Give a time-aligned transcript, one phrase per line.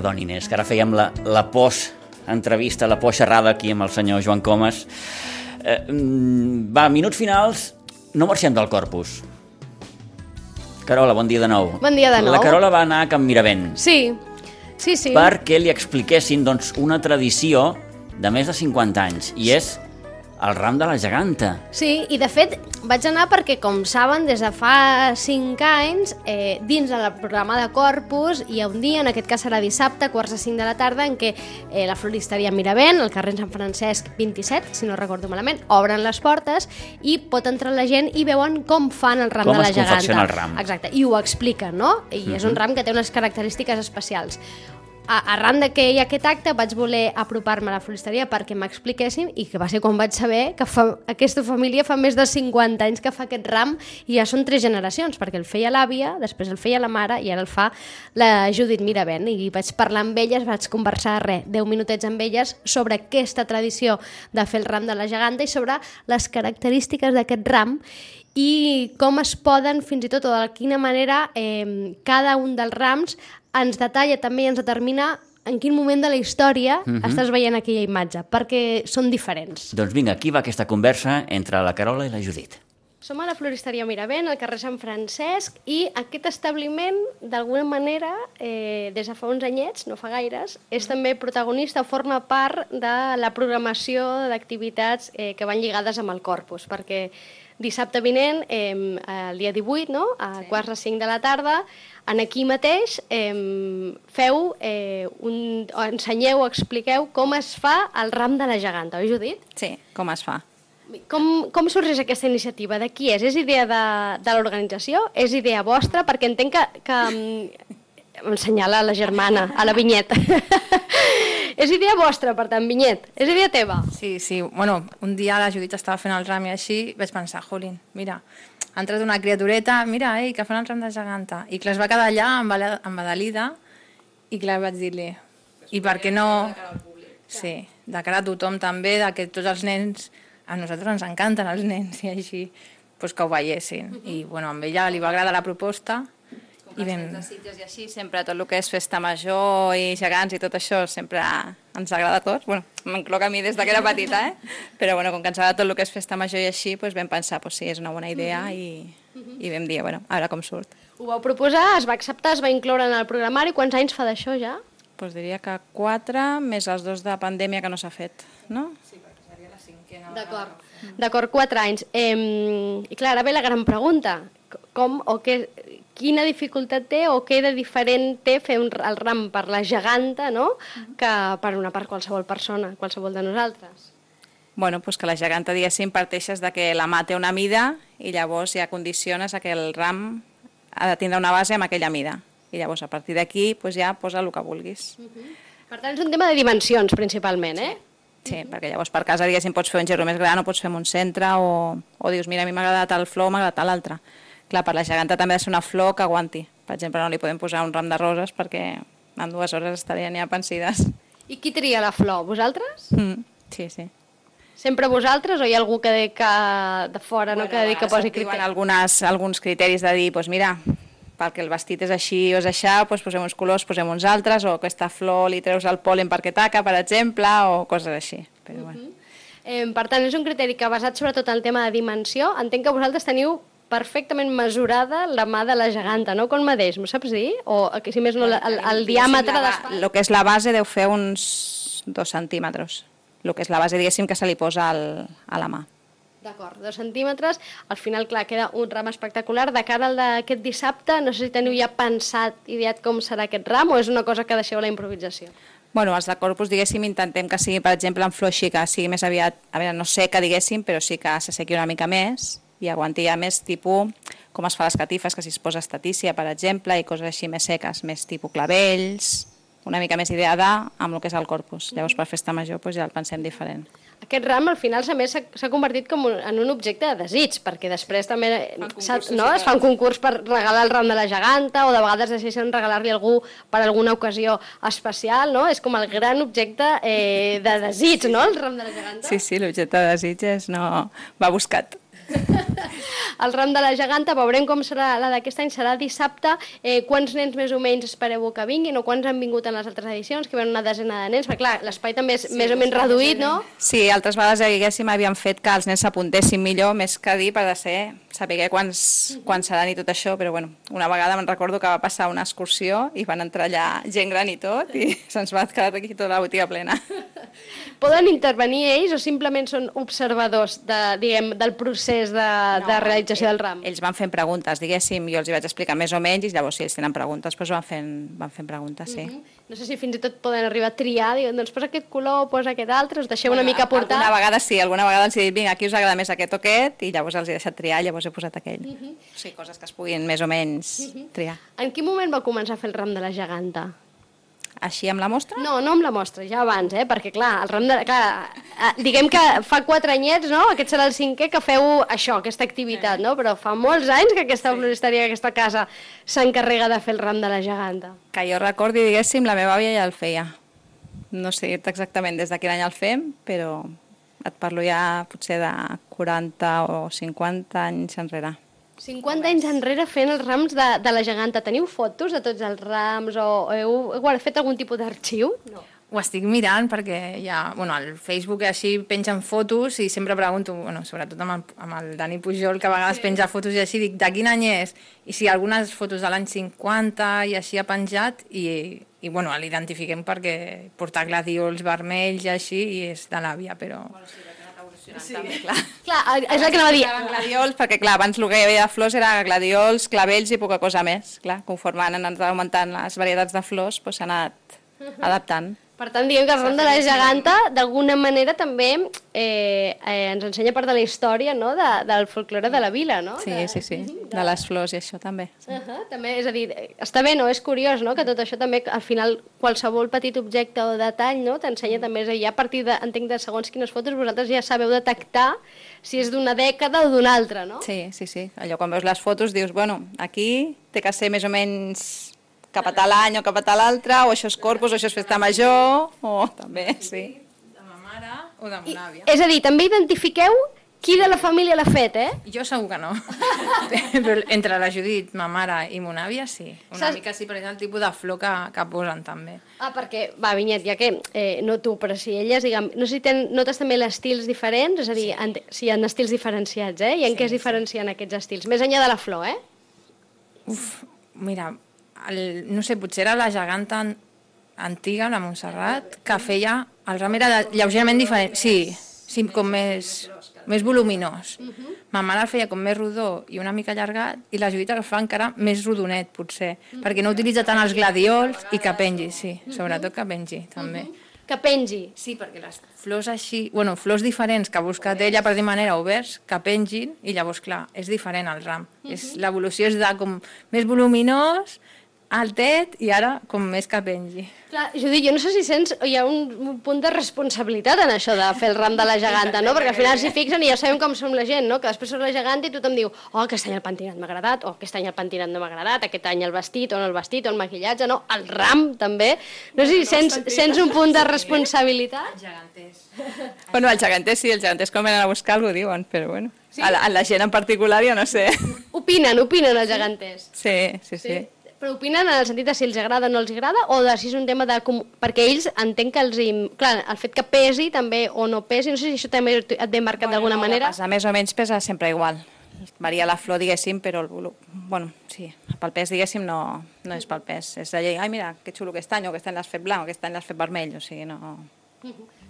[0.00, 4.40] Perdoni, Inés, que ara fèiem la, la post-entrevista, la post-xerrada aquí amb el senyor Joan
[4.40, 4.86] Comas.
[5.60, 7.66] Eh, mm, va, minuts finals,
[8.16, 9.18] no marxem del corpus.
[10.88, 11.74] Carola, bon dia de nou.
[11.84, 12.32] Bon dia de nou.
[12.32, 14.14] La Carola va anar a Can Miravent Sí,
[14.80, 15.12] sí, sí.
[15.12, 17.74] perquè li expliquessin doncs, una tradició
[18.16, 19.74] de més de 50 anys, i és
[20.42, 21.50] el ram de la geganta.
[21.70, 22.54] Sí, i de fet
[22.88, 27.68] vaig anar perquè, com saben, des de fa 5 anys, eh, dins del programa de
[27.74, 30.76] Corpus, hi ha un dia, en aquest cas serà dissabte, quarts de 5 de la
[30.80, 35.28] tarda, en què eh, la floristeria Miravent, al carrer Sant Francesc 27, si no recordo
[35.28, 36.68] malament, obren les portes
[37.02, 39.74] i pot entrar la gent i veuen com fan el ram Com de la es
[39.76, 39.92] geganta.
[40.00, 40.58] confecciona el ram.
[40.58, 41.94] Exacte, i ho expliquen, no?
[42.10, 44.40] I és un ram que té unes característiques especials.
[45.10, 49.32] Arran de que hi ha aquest acte vaig voler apropar-me a la floristeria perquè m'expliquessin
[49.34, 52.86] i que va ser quan vaig saber que fa, aquesta família fa més de 50
[52.86, 53.72] anys que fa aquest ram
[54.06, 57.32] i ja són tres generacions perquè el feia l'àvia, després el feia la mare i
[57.34, 57.72] ara el fa
[58.14, 62.54] la Judit Miravent i vaig parlar amb elles, vaig conversar res, 10 minutets amb elles
[62.62, 63.98] sobre aquesta tradició
[64.30, 67.80] de fer el ram de la geganta i sobre les característiques d'aquest ram
[68.38, 72.76] i com es poden, fins i tot, o de quina manera eh, cada un dels
[72.78, 73.16] rams
[73.54, 77.06] ens detalla també i ens determina en quin moment de la història uh -huh.
[77.08, 79.74] estàs veient aquella imatge, perquè són diferents.
[79.74, 82.60] Doncs vinga, aquí va aquesta conversa entre la Carola i la Judit.
[83.00, 88.92] Som a la floristeria Miravent, al carrer Sant Francesc, i aquest establiment, d'alguna manera, eh,
[88.94, 93.30] des de fa uns anyets, no fa gaires, és també protagonista, forma part de la
[93.32, 97.10] programació d'activitats eh, que van lligades amb el corpus, perquè
[97.60, 98.98] dissabte vinent, eh,
[99.30, 100.06] el dia 18, no?
[100.18, 100.46] a sí.
[100.48, 101.60] quarts de 5 de la tarda,
[102.08, 108.38] en aquí mateix eh, feu, eh, un, o ensenyeu expliqueu com es fa el ram
[108.40, 109.44] de la geganta, oi Judit?
[109.60, 110.40] Sí, com es fa?
[111.06, 112.80] Com, com sorgeix aquesta iniciativa?
[112.82, 113.22] De qui és?
[113.22, 113.82] És idea de,
[114.24, 115.04] de l'organització?
[115.14, 116.02] És idea vostra?
[116.08, 116.64] Perquè entenc que...
[116.88, 117.02] que
[118.20, 120.16] em senyala la germana, a la vinyeta.
[121.60, 123.10] és idea vostra, per tant, vinyet.
[123.14, 123.80] És idea teva.
[123.96, 124.40] Sí, sí.
[124.42, 128.20] Bueno, un dia la Judit estava fent el ram i així vaig pensar, jolín, mira,
[128.74, 131.44] ha entrat una criatureta, mira, ei, que fan el ram de geganta.
[131.50, 132.30] I clar, es va quedar allà
[132.88, 133.50] embadalida
[134.30, 135.10] i clar, vaig dir-li,
[135.70, 136.28] i per què no...
[137.30, 140.08] Sí, de cara a tothom també, de que tots els nens,
[140.50, 142.40] a nosaltres ens encanten els nens i així,
[142.98, 143.92] doncs que ho veiessin.
[144.02, 146.00] I bueno, amb ella li va agradar la proposta
[146.76, 147.06] i vam...
[147.14, 150.54] de Sitges i així, sempre tot el que és festa major i gegants i tot
[150.58, 151.22] això sempre
[151.76, 152.46] ens agrada a tots.
[152.46, 154.56] Bueno, m'encloc a mi des de que era petita, eh?
[154.80, 156.96] Però bueno, com que ens agrada tot el que és festa major i així, doncs
[156.96, 158.86] vam pensar, doncs sí, és una bona idea i,
[159.38, 160.76] i vam dir, bueno, a veure com surt.
[160.98, 163.54] Ho vau proposar, es va acceptar, es va incloure en el programari.
[163.56, 164.58] Quants anys fa d'això ja?
[165.00, 168.68] Doncs diria que quatre, més els dos de pandèmia que no s'ha fet, no?
[170.14, 170.66] D'acord.
[170.98, 171.84] D'acord, quatre anys.
[171.92, 172.14] Eh,
[172.88, 174.20] I clar, ara ve la gran pregunta.
[174.74, 175.44] Com o què,
[176.00, 180.30] quina dificultat té o què de diferent té fer un, el ram per la geganta,
[180.32, 180.54] no?,
[180.98, 181.12] que
[181.42, 183.90] per una per qualsevol persona, qualsevol de nosaltres.
[184.56, 188.12] Bueno, doncs que la geganta, diguéssim, parteixes de que la mà té una mida i
[188.12, 190.22] llavors ja condiciones a que el ram
[190.72, 192.18] ha de tindre una base amb aquella mida.
[192.50, 194.96] I llavors, a partir d'aquí, doncs ja posa el que vulguis.
[195.70, 197.76] Per tant, és un tema de dimensions, principalment, eh?
[198.26, 200.68] Sí, perquè llavors per casa, diguéssim, pots fer un gerro més gran o pots fer
[200.68, 204.00] un centre o, o dius, mira, a mi m'ha agradat el flor, m'ha agradat l'altre.
[204.50, 206.42] Clar, per la geganta també ha de ser una flor que aguanti.
[206.66, 210.16] Per exemple, no li podem posar un ram de roses perquè en dues hores estarien
[210.18, 210.84] ja pensides.
[211.30, 212.24] I qui tria la flor?
[212.26, 212.90] Vosaltres?
[212.96, 213.22] Mm,
[213.54, 213.86] sí, sí.
[214.60, 216.30] Sempre vosaltres o hi ha algú que, de, que
[216.92, 218.26] de fora no, que de que posi criteri.
[218.26, 218.44] criteri?
[218.44, 220.50] algunes, alguns criteris de dir, doncs mira,
[221.20, 224.44] perquè el vestit és així o és aixà, doncs posem uns colors, posem uns altres,
[224.44, 228.20] o aquesta flor li treus el pol·len perquè taca, per exemple, o coses així.
[228.44, 228.90] Però, bueno.
[229.44, 232.34] Eh, per tant, és un criteri que basat sobretot en el tema de dimensió.
[232.40, 233.38] Entenc que vosaltres teniu
[233.70, 236.26] perfectament mesurada la mà de la geganta, no?
[236.28, 237.30] Com mateix, m'ho saps dir?
[237.46, 239.78] O que si més no, el, el, el diàmetre d'espai?
[239.78, 242.84] El que és la base deu fer uns dos centímetres.
[243.22, 244.82] El que és la base, diguéssim, que se li posa al,
[245.28, 245.62] a la mà.
[246.20, 247.38] D'acord, dos centímetres.
[247.72, 249.48] Al final, clar, queda un ram espectacular.
[249.54, 253.48] De cara al d'aquest dissabte, no sé si teniu ja pensat, ideat com serà aquest
[253.48, 255.30] ram o és una cosa que deixeu a la improvisació?
[255.72, 258.90] Bueno, els de corpus, diguéssim, intentem que sigui, per exemple, en flor així, que sigui
[258.90, 262.40] més aviat, a veure, no sé que diguéssim, però sí que s'assequi una mica més,
[262.60, 263.90] i aguanti ja més tipus
[264.32, 267.26] com es fa les catifes, que si es posa estatícia, per exemple, i coses així
[267.28, 269.26] més seques, més tipus clavells,
[269.66, 271.72] una mica més ideada amb el que és el corpus.
[271.76, 273.66] Llavors, per festa major, doncs ja el pensem diferent.
[274.00, 277.36] Aquest ram, al final, a més, s'ha- convertit com un, en un objecte de desig,
[277.44, 281.66] perquè després també no, es fa un concurs per regalar el ram de la geganta,
[281.68, 283.18] o de vegades decideixen regalar-li algú
[283.52, 285.44] per alguna ocasió especial, no?
[285.52, 289.06] És com el gran objecte eh, de desig, no?, el ram de la geganta.
[289.10, 290.64] Sí, sí, l'objecte de desig és no...
[291.20, 291.76] va buscat.
[293.24, 296.32] El ram de la geganta, veurem com serà la d'aquest any, serà dissabte.
[296.62, 299.68] Eh, quants nens més o menys espereu que vinguin, o quants han vingut en les
[299.68, 302.52] altres edicions, que ven una desena de nens, perquè clar, l'espai també és sí, més
[302.52, 303.40] o menys reduït, no?
[303.60, 307.44] Sí, altres vegades, diguéssim, havíem fet que els nens s'apuntessin millor, més que dir per
[307.48, 307.76] de ser,
[308.14, 308.80] saber quants,
[309.26, 312.24] quants seran i tot això, però bueno, una vegada me'n recordo que va passar una
[312.24, 316.08] excursió i van entrar allà gent gran i tot, i se'ns va quedar aquí tota
[316.14, 316.78] la botiga plena.
[317.82, 322.28] Poden intervenir ells o simplement són observadors de, diguem, del procés de,
[322.62, 323.60] no, de realització del ram?
[323.68, 326.56] Ells van fent preguntes, diguéssim, jo els hi vaig explicar més o menys, i llavors
[326.56, 329.04] si ells tenen preguntes, doncs van fent, van fent preguntes, sí.
[329.50, 332.30] No sé si fins i tot poden arribar a triar, diuen, doncs posa aquest color,
[332.32, 333.98] posa aquest altre, us deixeu una mica portar.
[334.00, 336.40] Alguna vegada sí, alguna vegada els he dit, vinga, aquí us agrada més aquest o
[336.40, 338.64] aquest, i llavors els he deixat triar, llavors he posat aquell.
[338.64, 338.96] Mhm.
[338.96, 340.72] O sigui, coses que es puguin més o menys
[341.12, 341.36] triar.
[341.58, 343.68] En quin moment va començar a fer el ram de la geganta?
[344.60, 345.38] Així amb la mostra?
[345.40, 346.84] No, no amb la mostra, ja abans, eh?
[346.88, 347.78] perquè clar, el ram de...
[347.88, 348.02] Clar,
[348.50, 350.42] eh, diguem que fa quatre anyets, no?
[350.52, 353.14] aquest serà el cinquè, que feu això, aquesta activitat, no?
[353.16, 355.64] però fa molts anys que aquesta floristeria, aquesta casa,
[356.04, 357.94] s'encarrega de fer el ram de la geganta.
[358.12, 360.26] Que jo recordi, diguéssim, la meva àvia ja el feia.
[361.10, 363.62] No sé exactament des de quin any el fem, però
[364.28, 365.50] et parlo ja potser de
[365.96, 368.36] 40 o 50 anys enrere.
[368.80, 371.42] 50 anys enrere fent els rams de, de la geganta.
[371.44, 375.34] Teniu fotos de tots els rams o heu, heu fet algun tipus d'arxiu?
[375.52, 375.66] No.
[375.90, 380.84] Ho estic mirant perquè ja, bueno, al Facebook així pengen fotos i sempre pregunto, bueno,
[380.86, 383.04] sobretot amb el, amb el Dani Pujol, que a vegades sí.
[383.08, 384.76] penja fotos i així, dic, de quin any és?
[385.10, 388.46] I si algunes fotos de l'any 50 i així ha penjat i,
[389.02, 390.36] i bueno, l'identifiquem perquè
[390.78, 393.82] porta gladiols vermells i així i és de l'àvia, però...
[394.06, 394.28] Sí.
[394.86, 395.56] També, clar.
[395.86, 396.84] Clar, és el que anava a dir.
[397.10, 400.60] Gladiols, perquè clar, abans el que hi havia de flors era gladiols, clavells i poca
[400.62, 401.18] cosa més.
[401.24, 404.60] Clar, conforme han anat augmentant les varietats de flors, doncs s'ha anat
[405.00, 405.52] adaptant.
[405.80, 410.26] Per tant, diguem que el ram de la geganta, d'alguna manera, també eh, eh, ens
[410.28, 411.54] ensenya part de la història no?
[411.56, 413.14] de, del folklore de la vila, no?
[413.22, 413.46] Sí, de...
[413.48, 413.78] sí, sí,
[414.12, 415.30] de les flors i això també.
[415.46, 417.30] Uh -huh, també, és a dir, està bé, no?
[417.32, 421.38] És curiós, no?, que tot això també, al final, qualsevol petit objecte o detall, no?,
[421.38, 424.42] t'ensenya també, és a dir, a partir de, entenc, de segons quines fotos, vosaltres ja
[424.42, 425.38] sabeu detectar
[425.80, 427.62] si és d'una dècada o d'una altra, no?
[427.62, 428.30] Sí, sí, sí.
[428.36, 432.19] Allò quan veus les fotos dius, bueno, aquí té que ser més o menys
[432.52, 434.90] cap a tal any o cap a tal altre, o això és corpus, o això
[434.90, 437.04] és festa major, o també, sí.
[437.54, 439.04] De ma mare o de mon àvia.
[439.06, 440.34] És a dir, també identifiqueu
[440.80, 442.08] qui de la família l'ha fet, eh?
[442.32, 442.90] Jo segur que no.
[443.92, 446.48] Però entre la Judit, ma mare i mon àvia, sí.
[446.72, 449.36] Una Saps- mica sí, perquè és el tipus de flor que, que posen també.
[449.60, 452.96] Ah, perquè, va, Vinyet, ja que, eh, no tu, però si elles, diguem, no sé
[452.96, 455.44] si ten, notes també els estils diferents, és a dir, sí.
[455.58, 456.94] si hi ha estils diferenciats, eh?
[456.96, 457.96] I en sí, què es diferencien sí.
[457.96, 458.48] aquests estils?
[458.48, 459.36] Més enllà de la flor, eh?
[460.48, 460.80] Uf,
[461.14, 461.52] mira,
[462.08, 463.96] el, no sé, potser era la geganta an-
[464.56, 466.66] antiga, la Montserrat, que feia...
[466.90, 468.72] El ram era de, lleugerament diferent, sí,
[469.06, 470.08] sí com més,
[470.50, 471.36] més voluminós.
[471.94, 474.82] Ma mare el feia com més rodó i una mica allargat, i la Judit el
[474.82, 479.36] fa encara més rodonet, potser, perquè no utilitza tant els gladiols i que pengi, sí,
[479.54, 480.88] sobretot que pengi, també.
[481.30, 481.92] Que pengi.
[481.94, 485.76] Sí, perquè les flors així, bueno, flors diferents que ha buscat ella per dir manera
[485.78, 488.66] oberts, que pengin, i llavors, clar, és diferent el ram.
[488.82, 488.94] Uh -huh.
[488.94, 491.60] és L'evolució és de com més voluminós,
[492.10, 494.24] altet, i ara com més que pengi.
[494.50, 497.92] Clar, Judit, jo no sé si sents, hi ha un, un punt de responsabilitat en
[497.94, 499.52] això de fer el ram de la geganta, no?
[499.54, 501.60] Perquè al final s'hi fixen i ja sabem com som la gent, no?
[501.62, 504.48] Que després surt la geganta i tothom diu oh, aquest any el pentinat m'ha agradat,
[504.48, 506.96] o aquest any el pentinat no m'ha agradat, aquest any el vestit, o no el
[506.98, 508.02] vestit, o el maquillatge, no?
[508.16, 509.12] El ram, també.
[509.54, 512.18] No sé si sents, sents un punt de responsabilitat.
[512.18, 512.86] Geganters.
[513.50, 516.30] Bueno, els geganters sí, els geganters quan venen a buscar algú diuen, però bueno.
[516.50, 516.62] Sí?
[516.62, 518.28] A, la, a la gent en particular jo no sé.
[518.78, 520.30] Opinen, opinen els geganters.
[520.34, 521.06] Sí, sí, sí.
[521.06, 521.20] sí.
[521.60, 523.92] Però opinen en el sentit de si els agrada o no els agrada o de
[524.00, 524.56] si és un tema de...
[524.64, 526.20] com- Perquè ells entenc que els...
[526.56, 529.66] Clar, el fet que pesi també o no pesi, no sé si això també et
[529.68, 530.70] ve marcat d'alguna manera.
[530.72, 532.22] Pesa més o menys pesa sempre igual.
[532.80, 534.32] Varia la flor, diguéssim, però el volum...
[534.72, 536.40] Bueno, sí, pel pes, diguéssim, no,
[536.84, 537.54] no és pel pes.
[537.60, 539.84] És de llei, ai, mira, que xulo aquest any, o aquest any l'has fet blanc,
[539.84, 541.38] o aquest any l'has fet vermell, o sigui, no...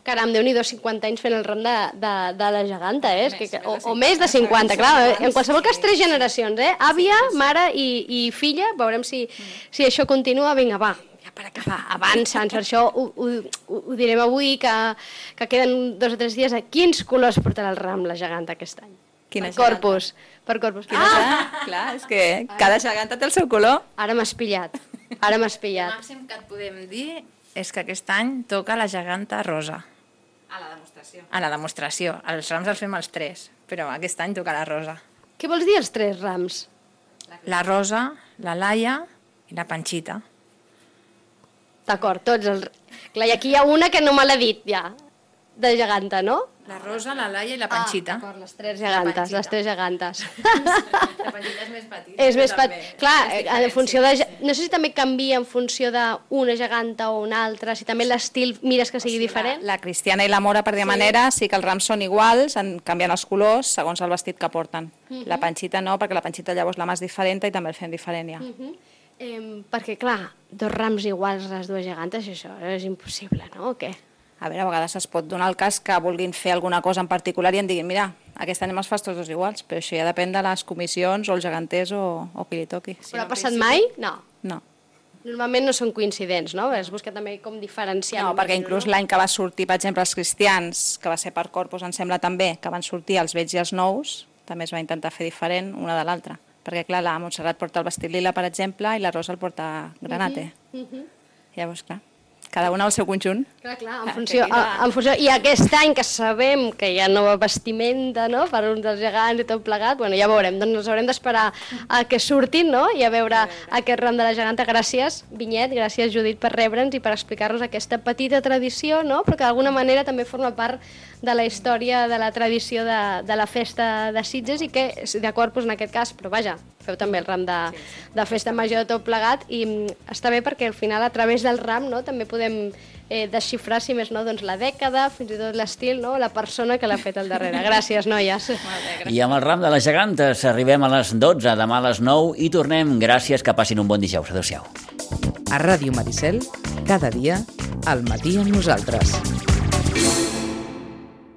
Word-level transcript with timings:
Caram, 0.04 0.32
déu 0.32 0.42
nhi 0.42 0.54
50 0.56 1.06
anys 1.10 1.20
fent 1.20 1.34
el 1.36 1.44
ram 1.44 1.60
de, 1.64 1.74
de, 2.00 2.12
de 2.38 2.48
la 2.54 2.62
geganta, 2.66 3.10
eh? 3.16 3.26
És 3.28 3.34
que, 3.36 3.48
que, 3.52 3.60
o, 3.68 3.76
o 3.90 3.94
més 3.94 4.18
de 4.18 4.28
50, 4.28 4.76
clar. 4.80 4.94
eh? 5.08 5.16
En 5.26 5.32
qualsevol 5.36 5.62
cas, 5.62 5.78
tres 5.82 5.98
generacions, 6.00 6.58
eh? 6.58 6.72
Àvia, 6.78 7.16
mare 7.36 7.68
i, 7.74 7.86
i 8.08 8.20
filla. 8.32 8.72
Veurem 8.78 9.04
si, 9.04 9.26
si 9.70 9.84
això 9.84 10.06
continua. 10.08 10.54
Vinga, 10.58 10.78
va, 10.80 10.94
ja 11.24 11.34
per 11.36 11.46
acabar, 11.50 11.82
avança'ns. 11.98 12.52
Per 12.56 12.62
això 12.64 12.86
ho, 12.88 13.06
ho, 13.12 13.28
ho, 13.68 13.82
ho 13.92 13.98
direm 13.98 14.20
avui, 14.24 14.56
que, 14.62 14.72
que 15.36 15.46
queden 15.52 15.98
dos 16.00 16.16
o 16.16 16.20
tres 16.20 16.34
dies. 16.38 16.52
A 16.56 16.62
quins 16.64 17.04
colors 17.04 17.38
portarà 17.44 17.70
el 17.74 17.80
ram 17.80 18.06
la 18.08 18.16
geganta 18.18 18.56
aquest 18.56 18.80
any? 18.82 18.96
Quina 19.30 19.52
per 19.52 19.60
corpus. 19.60 20.14
Per 20.48 20.56
corpus. 20.58 20.88
Quina 20.90 21.04
Ah! 21.06 21.18
ah! 21.20 21.60
Clar, 21.68 21.84
és 21.94 22.06
que 22.10 22.22
cada 22.58 22.80
geganta 22.82 23.14
té 23.20 23.28
el 23.28 23.30
seu 23.36 23.46
color. 23.52 23.84
Ara 24.00 24.16
m'has 24.18 24.32
pillat. 24.34 24.74
Ara 25.20 25.36
m'has 25.38 25.54
El 25.54 25.62
pillat. 25.62 25.92
màxim 26.00 26.24
que 26.26 26.34
et 26.34 26.48
podem 26.50 26.80
dir 26.90 27.20
és 27.60 27.70
que 27.72 27.82
aquest 27.84 28.10
any 28.14 28.40
toca 28.48 28.76
la 28.78 28.88
geganta 28.88 29.42
rosa. 29.46 29.82
A 30.50 30.58
la 30.58 30.72
demostració. 30.72 31.24
A 31.30 31.40
la 31.42 31.50
demostració. 31.52 32.16
Els 32.32 32.50
rams 32.50 32.70
els 32.72 32.82
fem 32.82 32.96
els 32.98 33.10
tres, 33.14 33.46
però 33.70 33.90
aquest 33.92 34.20
any 34.24 34.34
toca 34.38 34.54
la 34.56 34.64
rosa. 34.68 34.96
Què 35.38 35.48
vols 35.48 35.66
dir 35.68 35.76
els 35.78 35.92
tres 35.94 36.18
rams? 36.20 36.64
La 37.46 37.62
rosa, 37.62 38.08
la 38.42 38.56
laia 38.58 38.96
i 39.50 39.56
la 39.56 39.66
panxita. 39.68 40.18
D'acord, 41.86 42.24
tots 42.26 42.50
els... 42.50 42.66
Clar, 43.14 43.28
i 43.30 43.34
aquí 43.34 43.52
hi 43.52 43.56
ha 43.58 43.62
una 43.66 43.88
que 43.90 44.02
no 44.02 44.12
me 44.14 44.24
l'ha 44.26 44.36
dit 44.38 44.60
ja, 44.68 44.88
de 45.60 45.72
geganta, 45.78 46.20
no? 46.26 46.40
La 46.70 46.78
rosa, 46.78 47.16
la 47.18 47.26
laia 47.26 47.56
i 47.56 47.58
la 47.58 47.66
panxita. 47.66 48.14
Ah, 48.14 48.20
d'acord, 48.20 48.38
les 48.38 48.52
tres 48.54 48.76
gegantes, 48.78 49.32
les 49.34 49.48
tres 49.50 49.64
gegantes. 49.66 50.20
la 51.24 51.32
panxita 51.34 51.64
és 51.64 51.70
més 51.72 51.86
petita. 51.90 52.26
és 52.28 52.36
més 52.38 52.52
també. 52.54 52.76
Clar, 53.00 53.14
en 53.56 53.70
funció 53.74 54.02
de... 54.04 54.12
No 54.46 54.54
sé 54.54 54.68
si 54.68 54.70
també 54.70 54.92
canvia 54.94 55.40
en 55.40 55.46
funció 55.50 55.90
d'una 55.90 56.54
geganta 56.60 57.08
o 57.10 57.24
una 57.24 57.40
altra, 57.48 57.74
si 57.74 57.88
també 57.88 58.06
l'estil 58.06 58.54
mires 58.62 58.92
que 58.94 59.00
sigui 59.02 59.18
diferent. 59.18 59.64
La 59.66 59.80
cristiana 59.82 60.22
i 60.22 60.30
la 60.30 60.38
mora, 60.38 60.62
per 60.62 60.76
dir 60.76 60.84
sí. 60.84 60.90
manera, 60.92 61.24
sí 61.34 61.48
que 61.50 61.58
els 61.58 61.66
rams 61.66 61.88
són 61.90 62.04
iguals, 62.06 62.54
en 62.60 62.76
canviant 62.86 63.16
els 63.16 63.26
colors 63.26 63.72
segons 63.80 64.04
el 64.06 64.14
vestit 64.14 64.38
que 64.38 64.50
porten. 64.54 64.92
La 65.26 65.40
panxita 65.42 65.82
no, 65.82 65.96
perquè 65.98 66.14
la 66.14 66.22
panxita 66.22 66.54
llavors 66.54 66.78
la 66.78 66.86
mà 66.86 66.94
és 66.94 67.02
diferent 67.02 67.42
i 67.42 67.50
també 67.50 67.74
el 67.74 67.78
fem 67.80 67.90
diferent 67.90 68.30
ja. 68.30 68.38
Mhm. 68.38 68.76
Eh, 69.20 69.40
perquè, 69.68 69.98
clar, 70.00 70.30
dos 70.48 70.70
rams 70.72 71.04
iguals 71.04 71.50
les 71.50 71.66
dues 71.68 71.82
gegantes, 71.84 72.30
això 72.30 72.54
és 72.70 72.86
impossible, 72.88 73.50
no? 73.56 73.74
O 73.74 73.74
què? 73.76 73.90
A 74.40 74.48
veure, 74.48 74.64
a 74.64 74.68
vegades 74.70 74.96
es 74.96 75.06
pot 75.06 75.26
donar 75.28 75.50
el 75.52 75.56
cas 75.60 75.78
que 75.84 75.96
vulguin 76.00 76.32
fer 76.32 76.54
alguna 76.54 76.80
cosa 76.80 77.02
en 77.04 77.08
particular 77.08 77.52
i 77.54 77.60
em 77.60 77.68
diguin, 77.68 77.86
mira, 77.86 78.06
aquest 78.40 78.64
any 78.64 78.72
els 78.72 78.88
fas 78.88 79.04
tots 79.04 79.18
dos 79.20 79.28
iguals, 79.28 79.62
però 79.68 79.82
això 79.82 79.98
ja 79.98 80.06
depèn 80.08 80.32
de 80.32 80.40
les 80.46 80.64
comissions 80.64 81.28
o 81.28 81.36
els 81.36 81.44
geganters 81.44 81.92
o, 81.92 82.02
o 82.32 82.46
qui 82.48 82.62
li 82.62 82.66
toqui. 82.70 82.96
Sí, 83.00 83.12
Però 83.12 83.26
ha 83.26 83.30
passat 83.30 83.56
mai? 83.60 83.84
No. 84.00 84.14
No. 84.48 84.62
Normalment 85.20 85.66
no 85.68 85.74
són 85.76 85.92
coincidents, 85.92 86.54
no? 86.56 86.70
Es 86.72 86.88
busca 86.88 87.12
també 87.12 87.36
com 87.44 87.58
diferenciar. 87.60 88.24
No, 88.24 88.32
perquè 88.38 88.56
inclús 88.56 88.86
l'any 88.88 89.04
que 89.10 89.18
va 89.20 89.28
sortir, 89.28 89.66
per 89.68 89.76
exemple, 89.76 90.00
els 90.00 90.16
cristians, 90.16 90.84
que 91.02 91.12
va 91.12 91.18
ser 91.20 91.34
per 91.36 91.50
Corpus, 91.52 91.84
em 91.84 91.92
sembla 91.92 92.16
també, 92.18 92.54
que 92.56 92.72
van 92.72 92.84
sortir 92.86 93.20
els 93.20 93.36
vells 93.36 93.52
i 93.52 93.60
els 93.60 93.74
nous, 93.76 94.14
també 94.48 94.64
es 94.64 94.72
va 94.72 94.80
intentar 94.80 95.12
fer 95.12 95.28
diferent 95.28 95.74
una 95.76 95.98
de 95.98 96.06
l'altra. 96.08 96.40
Perquè, 96.64 96.86
clar, 96.88 97.04
la 97.04 97.18
Montserrat 97.20 97.60
porta 97.60 97.80
el 97.80 97.88
vestit 97.88 98.12
lila, 98.12 98.32
per 98.32 98.46
exemple, 98.48 98.96
i 98.96 99.04
la 99.04 99.12
Rosa 99.12 99.36
el 99.36 99.40
porta 99.40 99.90
granate. 100.00 100.50
Llavors, 101.56 101.84
clar, 101.84 102.00
cada 102.50 102.70
una 102.74 102.84
al 102.84 102.92
seu 102.92 103.06
conjunt. 103.06 103.44
Clar, 103.62 103.76
clar, 103.78 104.00
en 104.02 104.08
Ah, 104.08 104.14
funció, 104.14 104.46
a- 104.50 104.84
en 104.84 104.92
funció... 104.92 105.12
I 105.18 105.28
aquest 105.28 105.72
any 105.76 105.92
que 105.94 106.02
sabem 106.02 106.70
que 106.72 106.88
hi 106.92 106.98
ha 106.98 107.08
nova 107.08 107.36
vestimenta, 107.36 108.26
no?, 108.28 108.46
per 108.50 108.64
un 108.70 108.80
dels 108.82 108.98
gegants 108.98 109.42
i 109.42 109.44
tot 109.46 109.62
plegat, 109.62 109.98
bueno, 110.00 110.16
ja 110.16 110.26
veurem, 110.30 110.56
doncs 110.58 110.80
ens 110.80 110.88
haurem 110.88 111.06
d'esperar 111.06 111.50
a 111.88 112.02
que 112.08 112.18
surtin, 112.18 112.70
no?, 112.72 112.86
i 112.96 113.04
a 113.04 113.10
veure 113.12 113.44
aquest 113.70 114.00
ram 114.00 114.16
de 114.16 114.24
la 114.26 114.32
geganta. 114.34 114.64
Gràcies, 114.66 115.20
Vinyet, 115.30 115.70
gràcies, 115.76 116.10
Judit, 116.14 116.40
per 116.40 116.50
rebre'ns 116.54 116.94
i 116.96 117.00
per 117.04 117.12
explicar-nos 117.12 117.62
aquesta 117.62 117.98
petita 117.98 118.40
tradició, 118.42 119.02
no?, 119.04 119.20
però 119.28 119.36
que 119.36 119.44
d'alguna 119.44 119.70
manera 119.70 120.02
també 120.08 120.24
forma 120.24 120.50
part 120.56 120.80
de 121.20 121.34
la 121.36 121.44
història, 121.44 122.06
de 122.08 122.16
la 122.18 122.32
tradició 122.32 122.82
de, 122.88 122.98
de 123.28 123.36
la 123.36 123.46
festa 123.46 124.10
de 124.10 124.24
Sitges 124.24 124.62
i 124.64 124.70
que, 124.72 124.88
de 125.20 125.32
Corpus 125.36 125.66
en 125.68 125.74
aquest 125.76 125.92
cas, 125.92 126.14
però 126.16 126.30
vaja, 126.32 126.56
feu 126.80 126.96
també 126.96 127.18
el 127.20 127.26
ram 127.28 127.42
de, 127.44 127.58
de 128.16 128.24
festa 128.24 128.54
major 128.56 128.80
de 128.80 128.88
tot 128.88 129.04
plegat 129.04 129.42
i 129.52 129.66
mm, 129.66 129.98
està 130.16 130.30
bé 130.32 130.40
perquè 130.40 130.64
al 130.70 130.72
final 130.72 131.04
a 131.04 131.10
través 131.12 131.44
del 131.44 131.58
ram 131.60 131.90
no, 131.92 132.00
també 132.02 132.24
podem 132.24 132.39
eh, 133.10 133.26
desxifrar, 133.28 133.80
si 133.82 133.94
més 133.98 134.12
no, 134.14 134.22
doncs, 134.24 134.44
la 134.46 134.56
dècada, 134.60 135.08
fins 135.12 135.34
i 135.34 135.40
tot 135.40 135.58
l'estil, 135.58 136.00
no? 136.00 136.14
la 136.22 136.30
persona 136.32 136.78
que 136.78 136.88
l'ha 136.88 136.98
fet 137.00 137.18
al 137.20 137.28
darrere. 137.28 137.60
Gràcies, 137.68 138.08
noies. 138.08 138.50
I 139.10 139.20
amb 139.26 139.36
el 139.36 139.44
ram 139.44 139.66
de 139.66 139.74
les 139.74 139.84
gegantes 139.84 140.46
arribem 140.48 140.86
a 140.86 140.92
les 140.94 141.12
12, 141.18 141.56
demà 141.58 141.82
a 141.82 141.86
les 141.90 142.00
9 142.00 142.38
i 142.38 142.50
tornem. 142.54 142.96
Gràcies, 143.02 143.44
que 143.44 143.56
passin 143.56 143.82
un 143.82 143.90
bon 143.90 144.00
dijous. 144.00 144.30
Adéu-siau. 144.30 144.64
A 145.50 145.58
Ràdio 145.58 145.92
Maricel, 145.96 146.38
cada 146.86 147.10
dia, 147.10 147.42
al 147.90 148.06
matí 148.06 148.38
amb 148.38 148.54
nosaltres. 148.54 149.18